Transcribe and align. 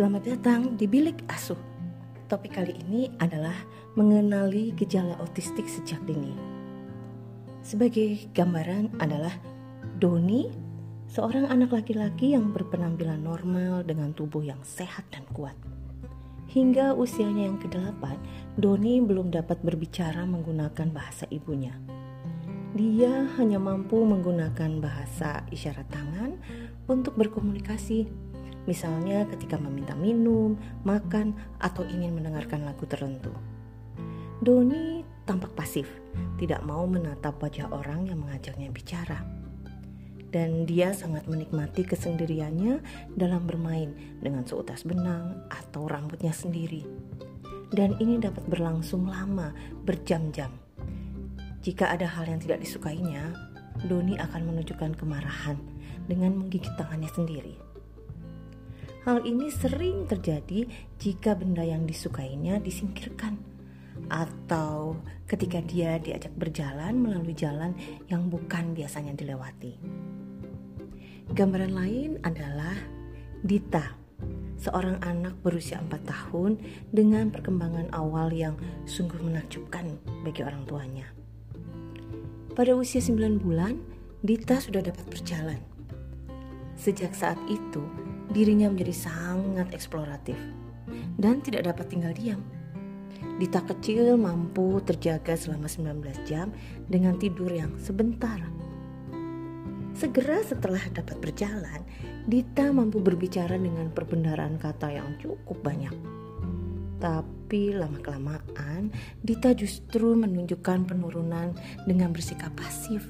Selamat 0.00 0.32
datang 0.32 0.80
di 0.80 0.88
Bilik 0.88 1.28
Asuh. 1.28 1.60
Topik 2.24 2.56
kali 2.56 2.72
ini 2.72 3.12
adalah 3.20 3.52
mengenali 4.00 4.72
gejala 4.72 5.12
otistik 5.20 5.68
sejak 5.68 6.00
dini. 6.08 6.32
Sebagai 7.60 8.32
gambaran 8.32 8.96
adalah 8.96 9.36
Doni, 10.00 10.48
seorang 11.04 11.52
anak 11.52 11.76
laki-laki 11.76 12.32
yang 12.32 12.48
berpenampilan 12.48 13.20
normal 13.20 13.84
dengan 13.84 14.16
tubuh 14.16 14.40
yang 14.40 14.64
sehat 14.64 15.04
dan 15.12 15.20
kuat. 15.36 15.52
Hingga 16.48 16.96
usianya 16.96 17.52
yang 17.52 17.60
ke-8, 17.60 18.00
Doni 18.56 19.04
belum 19.04 19.28
dapat 19.28 19.60
berbicara 19.60 20.24
menggunakan 20.24 20.96
bahasa 20.96 21.28
ibunya. 21.28 21.76
Dia 22.72 23.28
hanya 23.36 23.60
mampu 23.60 24.00
menggunakan 24.00 24.80
bahasa 24.80 25.44
isyarat 25.52 25.92
tangan 25.92 26.40
untuk 26.88 27.20
berkomunikasi 27.20 28.29
misalnya 28.64 29.24
ketika 29.30 29.56
meminta 29.56 29.96
minum, 29.96 30.56
makan, 30.84 31.36
atau 31.60 31.84
ingin 31.86 32.16
mendengarkan 32.16 32.64
lagu 32.64 32.84
tertentu. 32.84 33.32
Doni 34.40 35.04
tampak 35.28 35.52
pasif, 35.52 35.86
tidak 36.40 36.64
mau 36.64 36.88
menatap 36.88 37.36
wajah 37.38 37.68
orang 37.70 38.08
yang 38.08 38.24
mengajaknya 38.24 38.72
bicara. 38.72 39.20
Dan 40.30 40.62
dia 40.62 40.94
sangat 40.94 41.26
menikmati 41.26 41.82
kesendiriannya 41.82 42.80
dalam 43.18 43.44
bermain 43.50 43.92
dengan 44.22 44.46
seutas 44.46 44.86
benang 44.86 45.42
atau 45.50 45.90
rambutnya 45.90 46.30
sendiri. 46.30 46.86
Dan 47.70 47.98
ini 48.02 48.18
dapat 48.18 48.46
berlangsung 48.46 49.06
lama, 49.06 49.54
berjam-jam. 49.86 50.50
Jika 51.60 51.92
ada 51.92 52.08
hal 52.08 52.30
yang 52.30 52.40
tidak 52.40 52.62
disukainya, 52.62 53.30
Doni 53.86 54.16
akan 54.16 54.42
menunjukkan 54.54 54.96
kemarahan 54.96 55.60
dengan 56.08 56.34
menggigit 56.40 56.72
tangannya 56.80 57.10
sendiri. 57.12 57.69
Hal 59.00 59.24
ini 59.24 59.48
sering 59.48 60.04
terjadi 60.04 60.68
jika 61.00 61.32
benda 61.32 61.64
yang 61.64 61.88
disukainya 61.88 62.60
disingkirkan 62.60 63.40
atau 64.12 65.00
ketika 65.24 65.64
dia 65.64 65.96
diajak 65.96 66.36
berjalan 66.36 67.00
melalui 67.00 67.32
jalan 67.32 67.72
yang 68.12 68.28
bukan 68.28 68.76
biasanya 68.76 69.16
dilewati. 69.16 69.80
Gambaran 71.32 71.72
lain 71.72 72.10
adalah 72.26 72.76
Dita, 73.40 73.96
seorang 74.60 75.00
anak 75.00 75.32
berusia 75.40 75.80
4 75.80 75.88
tahun 76.04 76.60
dengan 76.92 77.32
perkembangan 77.32 77.88
awal 77.96 78.28
yang 78.36 78.52
sungguh 78.84 79.16
menakjubkan 79.24 79.96
bagi 80.20 80.44
orang 80.44 80.68
tuanya. 80.68 81.08
Pada 82.52 82.76
usia 82.76 83.00
9 83.00 83.40
bulan, 83.40 83.80
Dita 84.20 84.60
sudah 84.60 84.84
dapat 84.84 85.08
berjalan. 85.08 85.62
Sejak 86.76 87.16
saat 87.16 87.40
itu, 87.48 87.80
dirinya 88.30 88.70
menjadi 88.70 88.94
sangat 88.94 89.74
eksploratif 89.74 90.38
dan 91.18 91.42
tidak 91.42 91.70
dapat 91.74 91.86
tinggal 91.90 92.14
diam. 92.14 92.40
Dita 93.36 93.60
kecil 93.64 94.16
mampu 94.16 94.80
terjaga 94.84 95.36
selama 95.36 95.68
19 95.68 96.28
jam 96.28 96.52
dengan 96.88 97.16
tidur 97.20 97.52
yang 97.52 97.72
sebentar. 97.76 98.40
Segera 99.96 100.40
setelah 100.40 100.80
dapat 100.92 101.20
berjalan, 101.20 101.84
Dita 102.24 102.68
mampu 102.68 103.00
berbicara 103.00 103.56
dengan 103.56 103.90
perbendaharaan 103.90 104.60
kata 104.60 104.92
yang 104.92 105.16
cukup 105.20 105.60
banyak. 105.60 105.92
Tapi 107.00 107.72
lama-kelamaan, 107.72 108.92
Dita 109.24 109.56
justru 109.56 110.16
menunjukkan 110.16 110.88
penurunan 110.88 111.56
dengan 111.84 112.12
bersikap 112.12 112.52
pasif. 112.56 113.08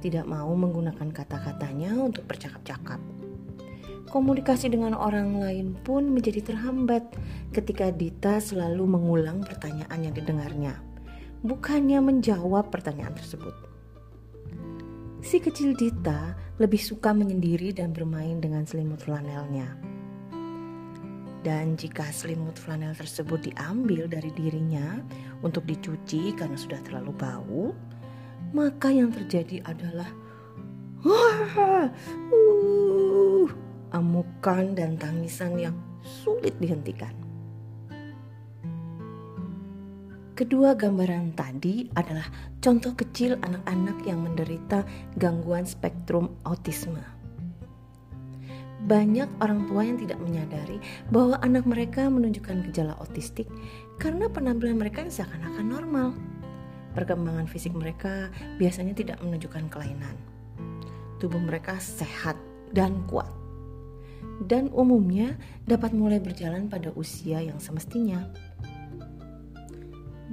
Tidak 0.00 0.26
mau 0.26 0.50
menggunakan 0.52 1.12
kata-katanya 1.12 1.94
untuk 1.96 2.26
bercakap-cakap 2.26 3.21
komunikasi 4.12 4.68
dengan 4.68 4.92
orang 4.92 5.40
lain 5.40 5.72
pun 5.80 6.12
menjadi 6.12 6.52
terhambat 6.52 7.16
ketika 7.56 7.88
Dita 7.88 8.44
selalu 8.44 8.84
mengulang 8.84 9.40
pertanyaan 9.40 10.04
yang 10.04 10.12
didengarnya, 10.12 10.76
bukannya 11.40 12.04
menjawab 12.04 12.68
pertanyaan 12.68 13.16
tersebut. 13.16 13.56
Si 15.24 15.40
kecil 15.40 15.72
Dita 15.72 16.36
lebih 16.60 16.76
suka 16.76 17.16
menyendiri 17.16 17.72
dan 17.72 17.96
bermain 17.96 18.36
dengan 18.36 18.68
selimut 18.68 19.00
flanelnya. 19.00 19.80
Dan 21.42 21.74
jika 21.74 22.06
selimut 22.12 22.54
flanel 22.54 22.94
tersebut 22.94 23.48
diambil 23.50 24.06
dari 24.06 24.30
dirinya 24.36 25.00
untuk 25.42 25.66
dicuci 25.66 26.36
karena 26.36 26.54
sudah 26.54 26.78
terlalu 26.84 27.12
bau, 27.16 27.64
maka 28.52 28.92
yang 28.92 29.10
terjadi 29.10 29.58
adalah 29.66 30.06
wah, 31.02 31.90
uh, 32.30 33.31
amukan 33.92 34.74
dan 34.74 34.96
tangisan 34.96 35.56
yang 35.60 35.76
sulit 36.02 36.56
dihentikan. 36.58 37.12
Kedua 40.32 40.72
gambaran 40.72 41.36
tadi 41.36 41.92
adalah 41.92 42.24
contoh 42.58 42.96
kecil 42.96 43.36
anak-anak 43.44 44.00
yang 44.08 44.24
menderita 44.24 44.80
gangguan 45.20 45.68
spektrum 45.68 46.32
autisme. 46.48 47.04
Banyak 48.82 49.28
orang 49.38 49.70
tua 49.70 49.86
yang 49.86 50.00
tidak 50.00 50.18
menyadari 50.18 50.80
bahwa 51.12 51.38
anak 51.44 51.68
mereka 51.68 52.08
menunjukkan 52.10 52.64
gejala 52.66 52.98
autistik 52.98 53.46
karena 54.00 54.26
penampilan 54.26 54.80
mereka 54.80 55.06
seakan-akan 55.06 55.66
normal. 55.68 56.08
Perkembangan 56.96 57.46
fisik 57.46 57.76
mereka 57.76 58.32
biasanya 58.56 58.96
tidak 58.96 59.20
menunjukkan 59.22 59.68
kelainan. 59.70 60.16
Tubuh 61.22 61.38
mereka 61.38 61.78
sehat 61.78 62.34
dan 62.74 63.04
kuat 63.06 63.41
dan 64.46 64.72
umumnya 64.74 65.38
dapat 65.68 65.94
mulai 65.94 66.18
berjalan 66.18 66.66
pada 66.66 66.90
usia 66.94 67.38
yang 67.42 67.62
semestinya. 67.62 68.26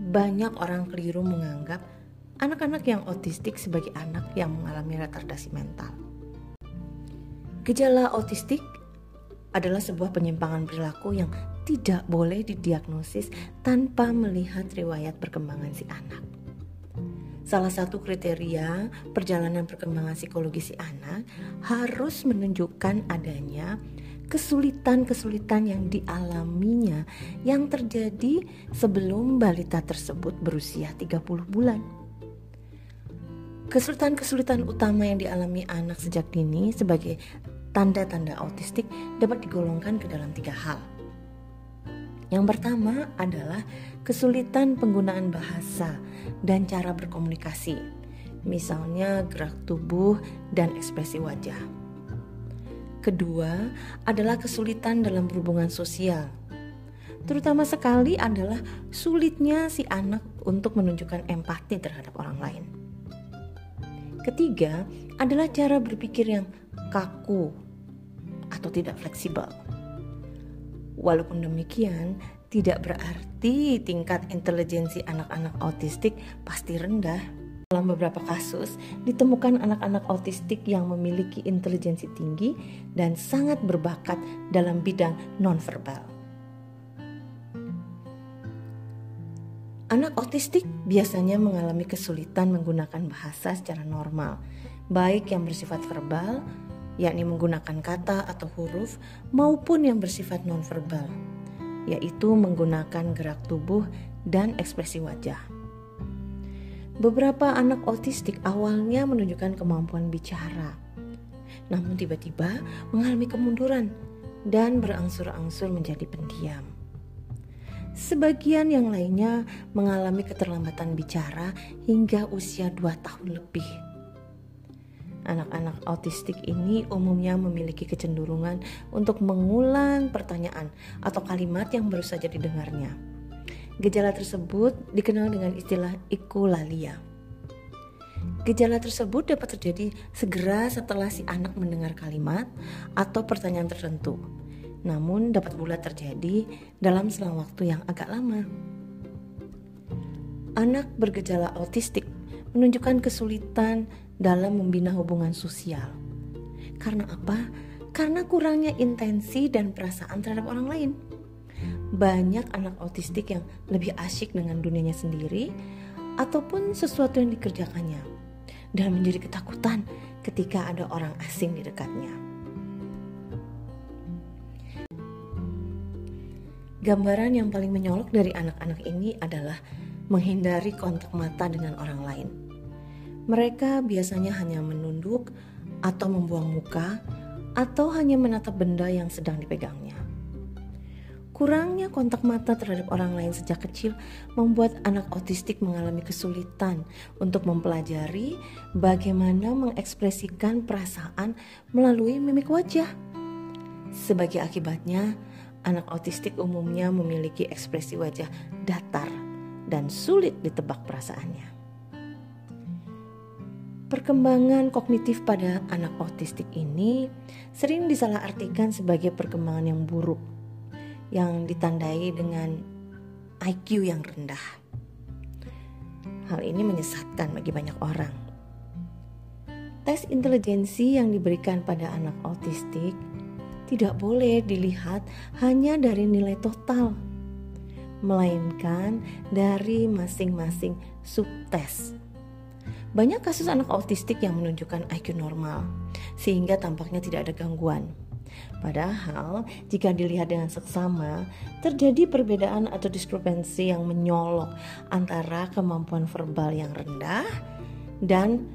Banyak 0.09 0.57
orang 0.57 0.89
keliru 0.89 1.21
menganggap 1.21 1.83
anak-anak 2.39 2.87
yang 2.87 3.03
otistik 3.05 3.59
sebagai 3.59 3.91
anak 3.93 4.25
yang 4.33 4.55
mengalami 4.55 4.97
retardasi 4.97 5.51
mental. 5.51 5.91
Gejala 7.67 8.15
otistik 8.15 8.63
adalah 9.53 9.81
sebuah 9.81 10.13
penyimpangan 10.13 10.65
perilaku 10.65 11.13
yang 11.13 11.29
tidak 11.67 12.01
boleh 12.09 12.41
didiagnosis 12.41 13.29
tanpa 13.61 14.09
melihat 14.09 14.65
riwayat 14.73 15.17
perkembangan 15.21 15.73
si 15.73 15.85
anak. 15.89 16.38
Salah 17.49 17.73
satu 17.73 17.97
kriteria 17.97 18.93
perjalanan 19.09 19.65
perkembangan 19.65 20.13
psikologi 20.13 20.69
si 20.69 20.77
anak 20.77 21.25
harus 21.65 22.21
menunjukkan 22.21 23.09
adanya 23.09 23.81
kesulitan-kesulitan 24.29 25.65
yang 25.65 25.89
dialaminya 25.89 27.01
yang 27.41 27.65
terjadi 27.65 28.45
sebelum 28.69 29.41
balita 29.41 29.81
tersebut 29.81 30.37
berusia 30.37 30.93
30 30.93 31.25
bulan. 31.49 31.81
Kesulitan-kesulitan 33.73 34.69
utama 34.69 35.09
yang 35.09 35.17
dialami 35.17 35.65
anak 35.73 35.97
sejak 35.97 36.29
dini 36.29 36.69
sebagai 36.69 37.17
tanda-tanda 37.73 38.37
autistik 38.37 38.85
dapat 39.17 39.41
digolongkan 39.41 39.97
ke 39.97 40.05
dalam 40.05 40.29
tiga 40.37 40.53
hal. 40.53 40.77
Yang 42.29 42.45
pertama 42.55 43.09
adalah 43.17 43.65
kesulitan 44.05 44.77
penggunaan 44.77 45.33
bahasa 45.33 45.97
dan 46.45 46.69
cara 46.69 46.93
berkomunikasi, 46.93 47.81
misalnya 48.45 49.25
gerak 49.25 49.53
tubuh 49.65 50.21
dan 50.53 50.69
ekspresi 50.77 51.17
wajah. 51.17 51.57
Kedua 53.01 53.73
adalah 54.05 54.37
kesulitan 54.37 55.01
dalam 55.01 55.25
berhubungan 55.25 55.73
sosial. 55.73 56.29
Terutama 57.25 57.65
sekali 57.65 58.13
adalah 58.13 58.61
sulitnya 58.93 59.69
si 59.69 59.85
anak 59.89 60.21
untuk 60.45 60.77
menunjukkan 60.77 61.25
empati 61.29 61.81
terhadap 61.81 62.13
orang 62.21 62.37
lain. 62.37 62.63
Ketiga 64.21 64.85
adalah 65.17 65.49
cara 65.49 65.81
berpikir 65.81 66.29
yang 66.29 66.45
kaku 66.93 67.49
atau 68.53 68.69
tidak 68.69 68.97
fleksibel. 69.01 69.47
Walaupun 70.99 71.39
demikian, 71.47 72.19
tidak 72.51 72.83
berarti 72.83 73.79
tingkat 73.79 74.27
intelijensi 74.35 74.99
anak-anak 75.07 75.55
autistik 75.63 76.19
pasti 76.43 76.75
rendah. 76.75 77.39
Dalam 77.69 77.93
beberapa 77.93 78.17
kasus, 78.25 78.81
ditemukan 79.05 79.61
anak-anak 79.61 80.03
autistik 80.09 80.65
yang 80.65 80.89
memiliki 80.89 81.45
intelijensi 81.45 82.09
tinggi 82.17 82.57
dan 82.97 83.13
sangat 83.13 83.61
berbakat 83.61 84.17
dalam 84.49 84.81
bidang 84.81 85.13
nonverbal. 85.37 86.01
Anak 89.93 90.17
autistik 90.17 90.65
biasanya 90.89 91.37
mengalami 91.37 91.85
kesulitan 91.85 92.49
menggunakan 92.53 93.05
bahasa 93.09 93.53
secara 93.53 93.85
normal, 93.85 94.41
baik 94.89 95.29
yang 95.29 95.45
bersifat 95.45 95.81
verbal, 95.85 96.41
yakni 96.99 97.23
menggunakan 97.23 97.79
kata 97.79 98.27
atau 98.27 98.51
huruf, 98.59 98.99
maupun 99.31 99.87
yang 99.87 100.03
bersifat 100.03 100.43
nonverbal, 100.43 101.07
yaitu 101.87 102.35
menggunakan 102.35 103.15
gerak 103.15 103.39
tubuh 103.47 103.87
dan 104.27 104.53
ekspresi 104.59 104.99
wajah. 104.99 105.39
Beberapa 106.99 107.55
anak 107.55 107.87
autistik 107.87 108.43
awalnya 108.43 109.07
menunjukkan 109.07 109.55
kemampuan 109.55 110.11
bicara, 110.11 110.75
namun 111.71 111.95
tiba-tiba 111.95 112.59
mengalami 112.91 113.23
kemunduran 113.23 113.87
dan 114.43 114.83
berangsur-angsur 114.83 115.71
menjadi 115.71 116.03
pendiam. 116.03 116.67
Sebagian 117.95 118.71
yang 118.71 118.91
lainnya 118.91 119.43
mengalami 119.75 120.23
keterlambatan 120.23 120.95
bicara 120.95 121.51
hingga 121.83 122.27
usia 122.31 122.71
2 122.71 122.79
tahun 123.03 123.27
lebih. 123.39 123.88
Anak-anak 125.29 125.85
autistik 125.85 126.41
ini 126.49 126.89
umumnya 126.89 127.37
memiliki 127.37 127.85
kecenderungan 127.85 128.65
untuk 128.89 129.21
mengulang 129.21 130.09
pertanyaan 130.09 130.73
atau 131.05 131.21
kalimat 131.21 131.69
yang 131.69 131.85
baru 131.85 132.01
saja 132.01 132.25
didengarnya. 132.25 132.97
Gejala 133.77 134.09
tersebut 134.09 134.73
dikenal 134.89 135.29
dengan 135.29 135.53
istilah 135.53 135.93
ikulalia. 136.09 136.97
Gejala 138.43 138.81
tersebut 138.81 139.29
dapat 139.37 139.53
terjadi 139.55 139.93
segera 140.11 140.65
setelah 140.67 141.13
si 141.13 141.21
anak 141.29 141.53
mendengar 141.53 141.93
kalimat 141.93 142.49
atau 142.97 143.23
pertanyaan 143.23 143.69
tertentu 143.69 144.17
namun 144.83 145.35
dapat 145.35 145.59
pula 145.59 145.75
terjadi 145.75 146.47
dalam 146.79 147.11
selang 147.11 147.39
waktu 147.39 147.75
yang 147.75 147.81
agak 147.87 148.07
lama. 148.07 148.47
Anak 150.55 150.91
bergejala 150.99 151.55
autistik 151.55 152.07
menunjukkan 152.53 153.03
kesulitan 153.03 153.85
dalam 154.19 154.59
membina 154.59 154.91
hubungan 154.95 155.31
sosial. 155.31 155.93
Karena 156.79 157.07
apa? 157.07 157.37
Karena 157.95 158.23
kurangnya 158.23 158.75
intensi 158.77 159.51
dan 159.51 159.75
perasaan 159.75 160.23
terhadap 160.23 160.47
orang 160.47 160.67
lain. 160.67 160.91
Banyak 161.91 162.55
anak 162.55 162.79
autistik 162.79 163.33
yang 163.33 163.43
lebih 163.67 163.91
asyik 163.99 164.31
dengan 164.31 164.63
dunianya 164.63 164.95
sendiri 164.95 165.51
ataupun 166.15 166.71
sesuatu 166.71 167.19
yang 167.19 167.31
dikerjakannya 167.35 167.99
dan 168.75 168.93
menjadi 168.93 169.27
ketakutan 169.27 169.83
ketika 170.21 170.69
ada 170.69 170.85
orang 170.93 171.11
asing 171.23 171.57
di 171.57 171.65
dekatnya. 171.65 172.11
Gambaran 176.79 177.35
yang 177.35 177.51
paling 177.51 177.75
menyolok 177.75 178.07
dari 178.07 178.31
anak-anak 178.31 178.79
ini 178.87 179.11
adalah 179.19 179.59
menghindari 180.09 180.73
kontak 180.73 181.13
mata 181.13 181.45
dengan 181.45 181.77
orang 181.77 182.01
lain. 182.01 182.27
Mereka 183.29 183.85
biasanya 183.85 184.33
hanya 184.41 184.59
menunduk 184.59 185.29
atau 185.85 186.09
membuang 186.09 186.49
muka 186.49 186.97
atau 187.53 187.93
hanya 187.93 188.17
menatap 188.17 188.57
benda 188.57 188.89
yang 188.89 189.07
sedang 189.07 189.37
dipegangnya. 189.37 189.93
Kurangnya 191.39 191.87
kontak 191.87 192.19
mata 192.27 192.51
terhadap 192.51 192.91
orang 192.91 193.15
lain 193.15 193.31
sejak 193.31 193.63
kecil 193.63 193.95
membuat 194.35 194.75
anak 194.83 195.07
autistik 195.15 195.63
mengalami 195.63 196.03
kesulitan 196.03 196.83
untuk 197.15 197.47
mempelajari 197.47 198.35
bagaimana 198.75 199.55
mengekspresikan 199.55 200.67
perasaan 200.67 201.39
melalui 201.71 202.19
mimik 202.19 202.51
wajah. 202.51 202.91
Sebagai 203.95 204.43
akibatnya, 204.43 205.15
anak 205.63 205.87
autistik 205.87 206.35
umumnya 206.35 206.91
memiliki 206.91 207.47
ekspresi 207.47 207.95
wajah 207.95 208.27
datar 208.67 209.07
dan 209.69 209.87
sulit 209.87 210.33
ditebak 210.41 210.81
perasaannya. 210.89 211.47
Perkembangan 213.89 214.69
kognitif 214.69 215.25
pada 215.25 215.65
anak 215.73 215.93
autistik 215.97 216.45
ini 216.53 217.09
sering 217.53 217.89
disalahartikan 217.89 218.69
sebagai 218.69 219.09
perkembangan 219.09 219.65
yang 219.65 219.81
buruk 219.89 220.21
yang 221.09 221.49
ditandai 221.49 222.13
dengan 222.13 222.61
IQ 223.41 223.81
yang 223.89 224.05
rendah. 224.05 224.45
Hal 226.29 226.45
ini 226.45 226.61
menyesatkan 226.61 227.33
bagi 227.33 227.49
banyak 227.49 227.77
orang. 227.81 228.13
Tes 229.81 230.05
intelijensi 230.05 231.01
yang 231.01 231.09
diberikan 231.09 231.65
pada 231.65 231.89
anak 231.89 232.13
autistik 232.21 232.93
tidak 233.65 233.97
boleh 233.97 234.45
dilihat 234.45 235.01
hanya 235.41 235.81
dari 235.81 236.05
nilai 236.05 236.37
total, 236.37 236.93
melainkan 237.99 239.03
dari 239.29 239.85
masing-masing 239.87 240.75
subtes. 241.03 241.95
Banyak 242.89 243.21
kasus 243.21 243.45
anak 243.45 243.69
autistik 243.69 244.21
yang 244.25 244.37
menunjukkan 244.41 244.89
IQ 244.89 245.13
normal, 245.13 245.61
sehingga 246.17 246.57
tampaknya 246.57 246.97
tidak 246.97 247.29
ada 247.29 247.33
gangguan. 247.37 247.93
Padahal, 248.61 249.45
jika 249.69 249.93
dilihat 249.93 250.29
dengan 250.29 250.49
seksama, 250.49 251.25
terjadi 251.65 252.05
perbedaan 252.05 252.69
atau 252.69 252.89
diskrepensi 252.89 253.73
yang 253.73 253.85
menyolok 253.85 254.53
antara 254.93 255.49
kemampuan 255.53 256.05
verbal 256.05 256.53
yang 256.53 256.73
rendah 256.73 257.25
dan 258.03 258.45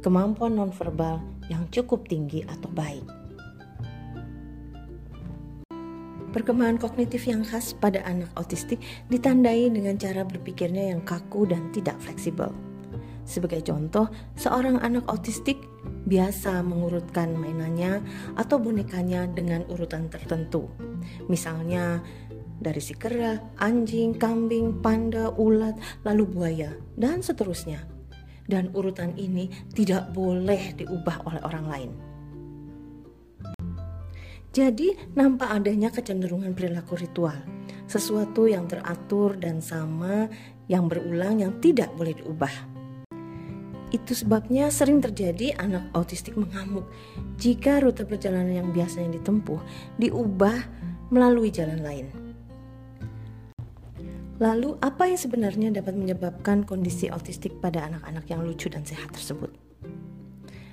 kemampuan 0.00 0.56
nonverbal 0.56 1.20
yang 1.52 1.66
cukup 1.68 2.06
tinggi 2.08 2.46
atau 2.46 2.70
baik. 2.72 3.19
Perkembangan 6.30 6.78
kognitif 6.78 7.26
yang 7.26 7.42
khas 7.42 7.74
pada 7.74 8.06
anak 8.06 8.30
autistik 8.38 8.78
ditandai 9.10 9.66
dengan 9.66 9.98
cara 9.98 10.22
berpikirnya 10.22 10.94
yang 10.94 11.02
kaku 11.02 11.42
dan 11.50 11.74
tidak 11.74 11.98
fleksibel. 11.98 12.54
Sebagai 13.26 13.62
contoh, 13.66 14.10
seorang 14.38 14.78
anak 14.82 15.06
autistik 15.10 15.58
biasa 16.06 16.62
mengurutkan 16.66 17.34
mainannya 17.34 18.02
atau 18.38 18.58
bonekanya 18.58 19.26
dengan 19.30 19.62
urutan 19.70 20.10
tertentu. 20.10 20.70
Misalnya 21.26 22.02
dari 22.60 22.82
si 22.82 22.92
kera, 22.94 23.40
anjing, 23.62 24.14
kambing, 24.14 24.82
panda, 24.84 25.32
ulat, 25.34 25.74
lalu 26.04 26.26
buaya, 26.28 26.70
dan 26.94 27.22
seterusnya. 27.22 27.86
Dan 28.50 28.74
urutan 28.74 29.14
ini 29.14 29.46
tidak 29.72 30.10
boleh 30.10 30.74
diubah 30.74 31.22
oleh 31.26 31.40
orang 31.46 31.66
lain. 31.70 32.09
Jadi 34.50 35.14
nampak 35.14 35.46
adanya 35.46 35.94
kecenderungan 35.94 36.58
perilaku 36.58 36.98
ritual, 36.98 37.38
sesuatu 37.86 38.50
yang 38.50 38.66
teratur 38.66 39.38
dan 39.38 39.62
sama 39.62 40.26
yang 40.66 40.90
berulang 40.90 41.38
yang 41.38 41.62
tidak 41.62 41.94
boleh 41.94 42.18
diubah. 42.18 42.50
Itu 43.94 44.10
sebabnya 44.10 44.66
sering 44.74 44.98
terjadi 44.98 45.54
anak 45.54 45.94
autistik 45.94 46.34
mengamuk 46.34 46.86
jika 47.38 47.78
rute 47.78 48.02
perjalanan 48.02 48.50
yang 48.50 48.68
biasanya 48.74 49.22
ditempuh 49.22 49.62
diubah 50.02 50.58
melalui 51.14 51.54
jalan 51.54 51.82
lain. 51.86 52.06
Lalu, 54.42 54.82
apa 54.82 55.04
yang 55.06 55.20
sebenarnya 55.20 55.68
dapat 55.70 55.94
menyebabkan 55.94 56.66
kondisi 56.66 57.06
autistik 57.06 57.54
pada 57.62 57.86
anak-anak 57.86 58.24
yang 58.26 58.42
lucu 58.42 58.66
dan 58.66 58.82
sehat 58.82 59.14
tersebut? 59.14 59.52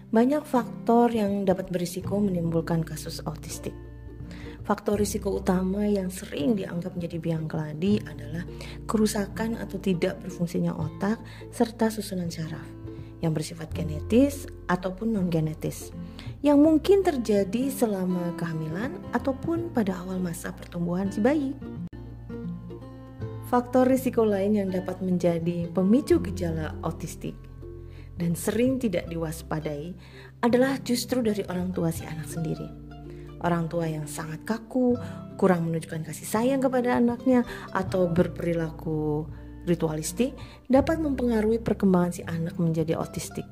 Banyak 0.07 0.47
faktor 0.47 1.11
yang 1.11 1.43
dapat 1.43 1.67
berisiko 1.67 2.23
menimbulkan 2.23 2.79
kasus 2.79 3.19
autistik. 3.27 3.75
Faktor 4.63 4.95
risiko 5.03 5.35
utama 5.35 5.83
yang 5.83 6.07
sering 6.07 6.55
dianggap 6.55 6.95
menjadi 6.95 7.17
biang 7.19 7.43
keladi 7.51 7.99
adalah 8.07 8.47
kerusakan 8.87 9.59
atau 9.59 9.75
tidak 9.83 10.15
berfungsinya 10.23 10.71
otak 10.79 11.19
serta 11.51 11.91
susunan 11.91 12.31
saraf 12.31 12.63
yang 13.19 13.35
bersifat 13.35 13.67
genetis 13.75 14.47
ataupun 14.71 15.11
non 15.11 15.27
genetis 15.27 15.91
yang 16.39 16.63
mungkin 16.63 17.03
terjadi 17.03 17.67
selama 17.67 18.31
kehamilan 18.39 18.95
ataupun 19.11 19.75
pada 19.75 19.99
awal 20.07 20.23
masa 20.23 20.55
pertumbuhan 20.55 21.11
si 21.11 21.19
bayi. 21.19 21.51
Faktor 23.51 23.91
risiko 23.91 24.23
lain 24.23 24.55
yang 24.55 24.71
dapat 24.71 25.03
menjadi 25.03 25.67
pemicu 25.71 26.19
gejala 26.23 26.75
autistik 26.83 27.46
dan 28.17 28.33
sering 28.33 28.81
tidak 28.81 29.05
diwaspadai 29.07 29.93
adalah 30.41 30.77
justru 30.81 31.21
dari 31.21 31.45
orang 31.50 31.74
tua 31.74 31.93
si 31.93 32.05
anak 32.05 32.25
sendiri. 32.29 32.67
Orang 33.45 33.69
tua 33.69 33.86
yang 33.86 34.09
sangat 34.09 34.41
kaku, 34.50 34.97
kurang 35.38 35.69
menunjukkan 35.69 36.09
kasih 36.09 36.25
sayang 36.25 36.62
kepada 36.62 36.97
anaknya, 36.97 37.45
atau 37.69 38.09
berperilaku 38.09 39.29
ritualistik 39.69 40.33
dapat 40.65 40.97
mempengaruhi 40.97 41.62
perkembangan 41.62 42.12
si 42.17 42.21
anak 42.25 42.57
menjadi 42.57 42.97
autistik. 42.97 43.45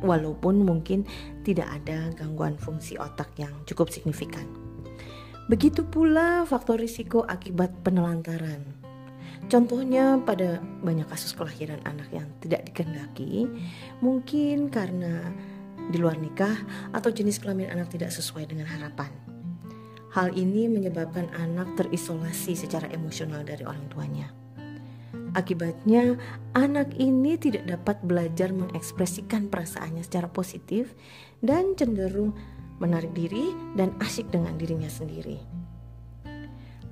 Walaupun 0.00 0.64
mungkin 0.64 1.04
tidak 1.44 1.68
ada 1.68 2.12
gangguan 2.16 2.56
fungsi 2.56 2.96
otak 2.96 3.36
yang 3.36 3.52
cukup 3.68 3.92
signifikan. 3.92 4.48
Begitu 5.52 5.84
pula 5.84 6.48
faktor 6.48 6.80
risiko 6.80 7.22
akibat 7.22 7.84
penelantaran 7.84 8.85
Contohnya 9.46 10.18
pada 10.24 10.58
banyak 10.82 11.06
kasus 11.06 11.36
kelahiran 11.36 11.78
anak 11.86 12.10
yang 12.10 12.26
tidak 12.42 12.66
dikehendaki, 12.66 13.46
mungkin 14.02 14.72
karena 14.72 15.30
di 15.92 16.02
luar 16.02 16.18
nikah 16.18 16.56
atau 16.90 17.14
jenis 17.14 17.38
kelamin 17.38 17.70
anak 17.70 17.94
tidak 17.94 18.10
sesuai 18.10 18.50
dengan 18.50 18.66
harapan. 18.66 19.12
Hal 20.16 20.32
ini 20.32 20.66
menyebabkan 20.66 21.28
anak 21.36 21.76
terisolasi 21.76 22.56
secara 22.56 22.88
emosional 22.90 23.44
dari 23.44 23.62
orang 23.68 23.84
tuanya. 23.92 24.32
Akibatnya, 25.36 26.16
anak 26.56 26.96
ini 26.96 27.36
tidak 27.36 27.68
dapat 27.68 28.00
belajar 28.00 28.48
mengekspresikan 28.56 29.52
perasaannya 29.52 30.00
secara 30.00 30.32
positif 30.32 30.96
dan 31.44 31.76
cenderung 31.76 32.32
menarik 32.80 33.12
diri 33.12 33.52
dan 33.76 33.92
asyik 34.00 34.32
dengan 34.32 34.56
dirinya 34.56 34.88
sendiri. 34.88 35.36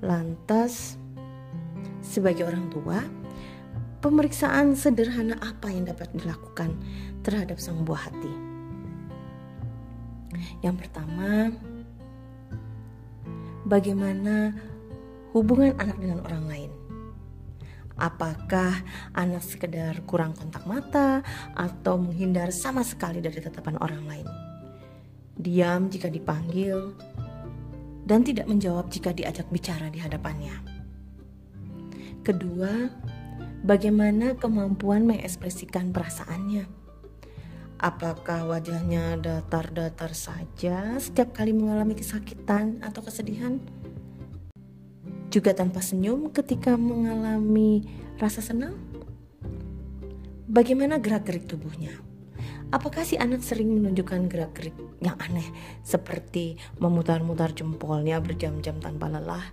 Lantas, 0.05 1.01
sebagai 2.05 2.45
orang 2.45 2.69
tua, 2.69 3.01
pemeriksaan 4.05 4.77
sederhana 4.77 5.41
apa 5.41 5.73
yang 5.73 5.89
dapat 5.89 6.13
dilakukan 6.13 6.77
terhadap 7.25 7.57
sang 7.57 7.81
buah 7.89 8.13
hati? 8.13 8.35
Yang 10.61 10.85
pertama, 10.85 11.49
bagaimana 13.65 14.53
hubungan 15.33 15.73
anak 15.81 15.97
dengan 15.99 16.21
orang 16.23 16.45
lain. 16.45 16.73
Apakah 17.95 18.83
anak 19.15 19.47
sekedar 19.47 20.03
kurang 20.03 20.35
kontak 20.35 20.67
mata 20.67 21.23
atau 21.55 21.95
menghindar 21.95 22.51
sama 22.51 22.83
sekali 22.83 23.23
dari 23.23 23.39
tatapan 23.39 23.79
orang 23.79 24.05
lain? 24.05 24.29
Diam 25.35 25.87
jika 25.91 26.11
dipanggil 26.11 26.95
dan 28.03 28.27
tidak 28.27 28.51
menjawab 28.51 28.91
jika 28.91 29.15
diajak 29.15 29.47
bicara 29.47 29.89
di 29.95 30.03
hadapannya. 30.03 30.84
Kedua, 32.25 32.89
bagaimana 33.63 34.35
kemampuan 34.41 35.05
mengekspresikan 35.05 35.93
perasaannya. 35.93 36.65
Apakah 37.79 38.49
wajahnya 38.49 39.21
datar-datar 39.21 40.17
saja 40.17 40.97
setiap 40.97 41.37
kali 41.37 41.53
mengalami 41.53 41.93
kesakitan 41.93 42.81
atau 42.81 43.05
kesedihan? 43.05 43.61
juga 45.35 45.51
tanpa 45.51 45.83
senyum 45.83 46.31
ketika 46.31 46.79
mengalami 46.79 47.83
rasa 48.23 48.39
senang? 48.39 48.79
Bagaimana 50.47 51.03
gerak-gerik 51.03 51.51
tubuhnya? 51.51 52.04
Apakah 52.75 53.07
si 53.07 53.15
anak 53.15 53.39
sering 53.47 53.71
menunjukkan 53.71 54.27
gerak-gerik 54.27 54.75
yang 54.99 55.15
aneh 55.23 55.47
seperti 55.87 56.59
memutar-mutar 56.83 57.55
jempolnya 57.55 58.19
berjam-jam 58.19 58.83
tanpa 58.83 59.07
lelah 59.07 59.47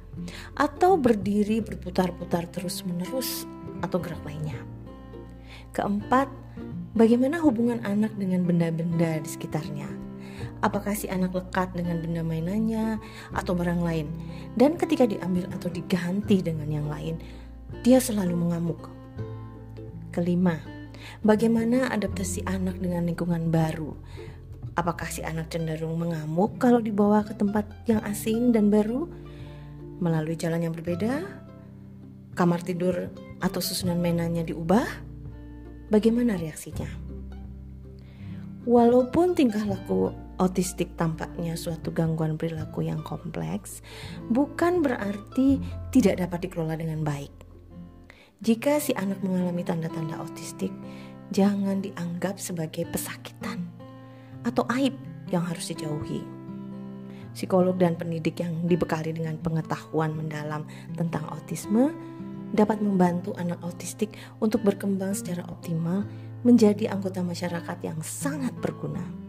atau 0.57 0.97
berdiri 0.97 1.61
berputar-putar 1.61 2.49
terus-menerus 2.49 3.45
atau 3.85 4.01
gerak 4.01 4.25
lainnya? 4.25 4.57
Keempat, 5.69 6.33
bagaimana 6.97 7.37
hubungan 7.45 7.85
anak 7.85 8.17
dengan 8.17 8.41
benda-benda 8.41 9.21
di 9.21 9.29
sekitarnya? 9.29 10.01
apakah 10.61 10.93
si 10.93 11.09
anak 11.09 11.33
lekat 11.33 11.73
dengan 11.73 11.99
benda 11.99 12.21
mainannya 12.21 13.01
atau 13.33 13.57
barang 13.57 13.81
lain. 13.81 14.07
Dan 14.53 14.77
ketika 14.77 15.09
diambil 15.09 15.49
atau 15.51 15.67
diganti 15.73 16.39
dengan 16.39 16.69
yang 16.69 16.87
lain, 16.87 17.17
dia 17.81 17.97
selalu 17.97 18.37
mengamuk. 18.37 18.89
Kelima, 20.13 20.57
bagaimana 21.21 21.89
adaptasi 21.93 22.45
anak 22.45 22.77
dengan 22.81 23.07
lingkungan 23.07 23.49
baru? 23.53 23.93
Apakah 24.75 25.11
si 25.11 25.21
anak 25.21 25.51
cenderung 25.51 25.99
mengamuk 25.99 26.55
kalau 26.57 26.79
dibawa 26.79 27.27
ke 27.27 27.35
tempat 27.35 27.67
yang 27.85 27.99
asing 28.07 28.55
dan 28.55 28.71
baru 28.71 29.07
melalui 29.99 30.39
jalan 30.39 30.63
yang 30.63 30.73
berbeda? 30.73 31.21
Kamar 32.33 32.63
tidur 32.63 33.11
atau 33.43 33.59
susunan 33.59 33.99
mainannya 33.99 34.47
diubah? 34.47 34.87
Bagaimana 35.91 36.39
reaksinya? 36.39 36.87
Walaupun 38.63 39.35
tingkah 39.35 39.67
laku 39.67 40.15
Autistik 40.41 40.97
tampaknya 40.97 41.53
suatu 41.53 41.93
gangguan 41.93 42.33
perilaku 42.33 42.81
yang 42.81 43.05
kompleks, 43.05 43.85
bukan 44.33 44.81
berarti 44.81 45.61
tidak 45.93 46.17
dapat 46.17 46.49
dikelola 46.49 46.81
dengan 46.81 47.05
baik. 47.05 47.50
Jika 48.41 48.81
si 48.81 48.89
anak 48.97 49.21
mengalami 49.21 49.61
tanda-tanda 49.61 50.17
autistik, 50.17 50.73
jangan 51.29 51.77
dianggap 51.77 52.41
sebagai 52.41 52.89
pesakitan 52.89 53.69
atau 54.41 54.65
aib 54.81 54.97
yang 55.29 55.45
harus 55.45 55.69
dijauhi. 55.69 56.25
Psikolog 57.37 57.77
dan 57.77 57.93
pendidik 57.93 58.41
yang 58.41 58.65
dibekali 58.65 59.13
dengan 59.13 59.37
pengetahuan 59.37 60.17
mendalam 60.17 60.65
tentang 60.97 61.21
autisme 61.29 61.93
dapat 62.49 62.81
membantu 62.81 63.37
anak 63.37 63.61
autistik 63.61 64.17
untuk 64.41 64.65
berkembang 64.65 65.13
secara 65.13 65.45
optimal 65.45 66.09
menjadi 66.41 66.97
anggota 66.97 67.21
masyarakat 67.21 67.77
yang 67.85 68.01
sangat 68.01 68.57
berguna. 68.57 69.20